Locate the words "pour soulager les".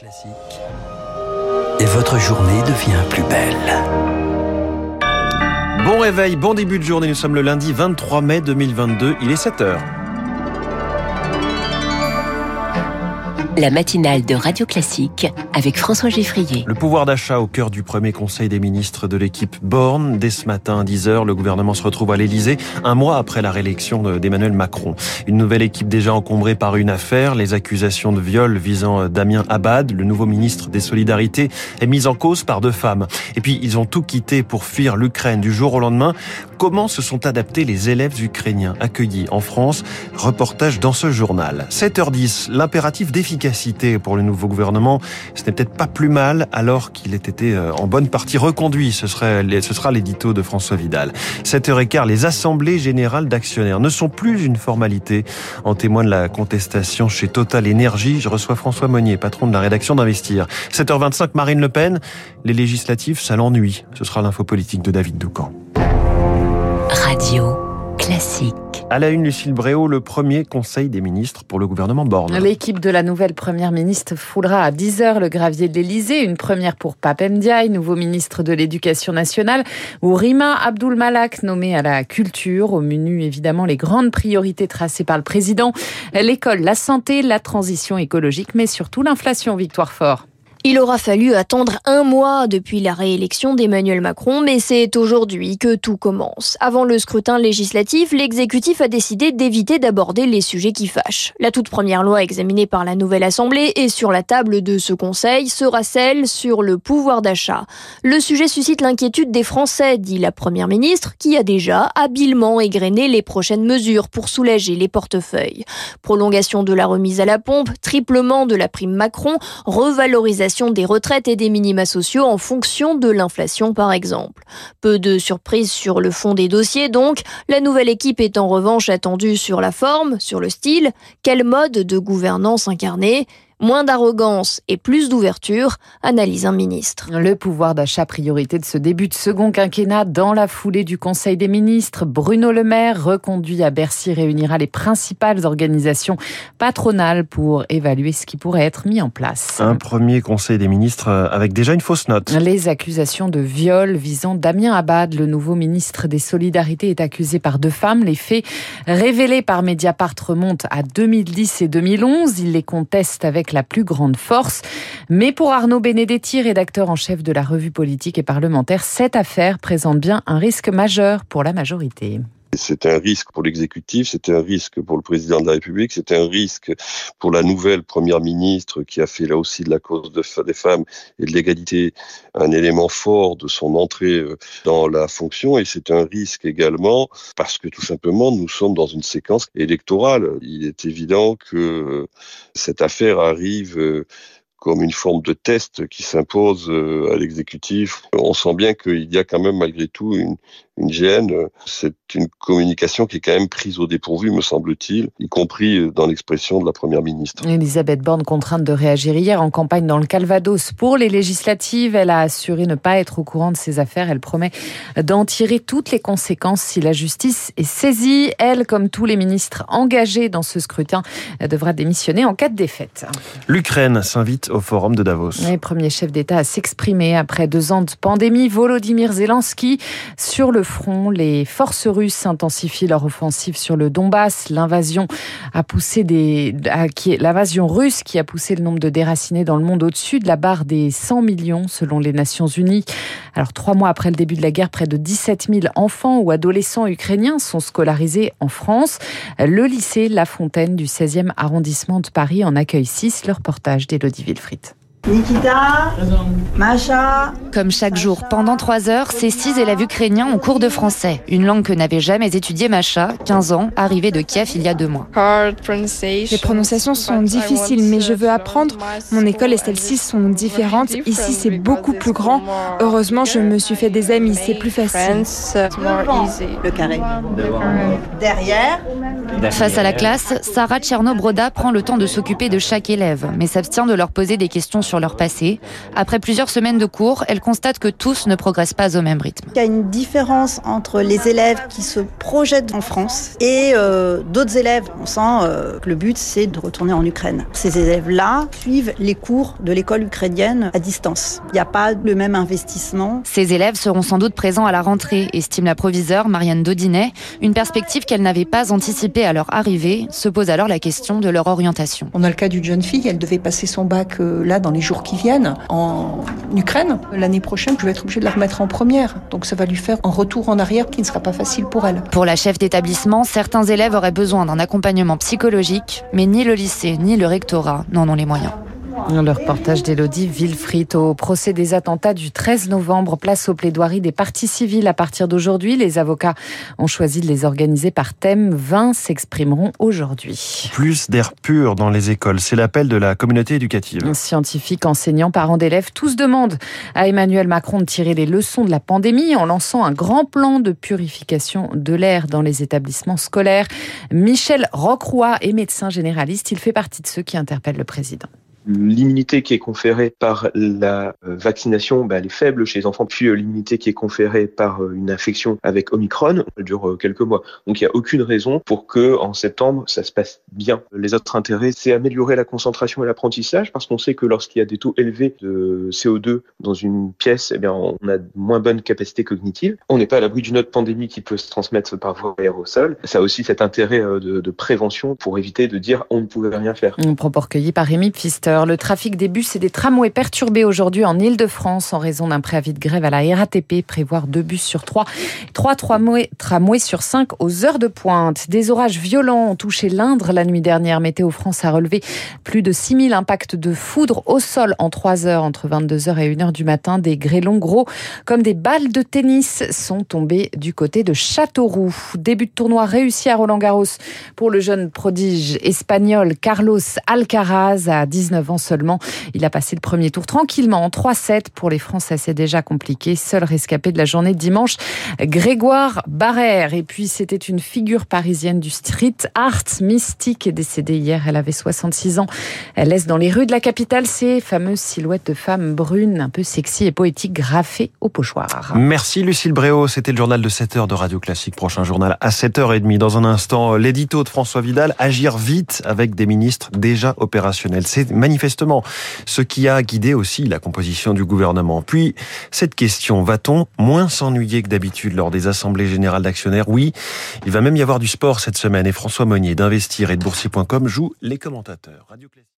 114.10-114.88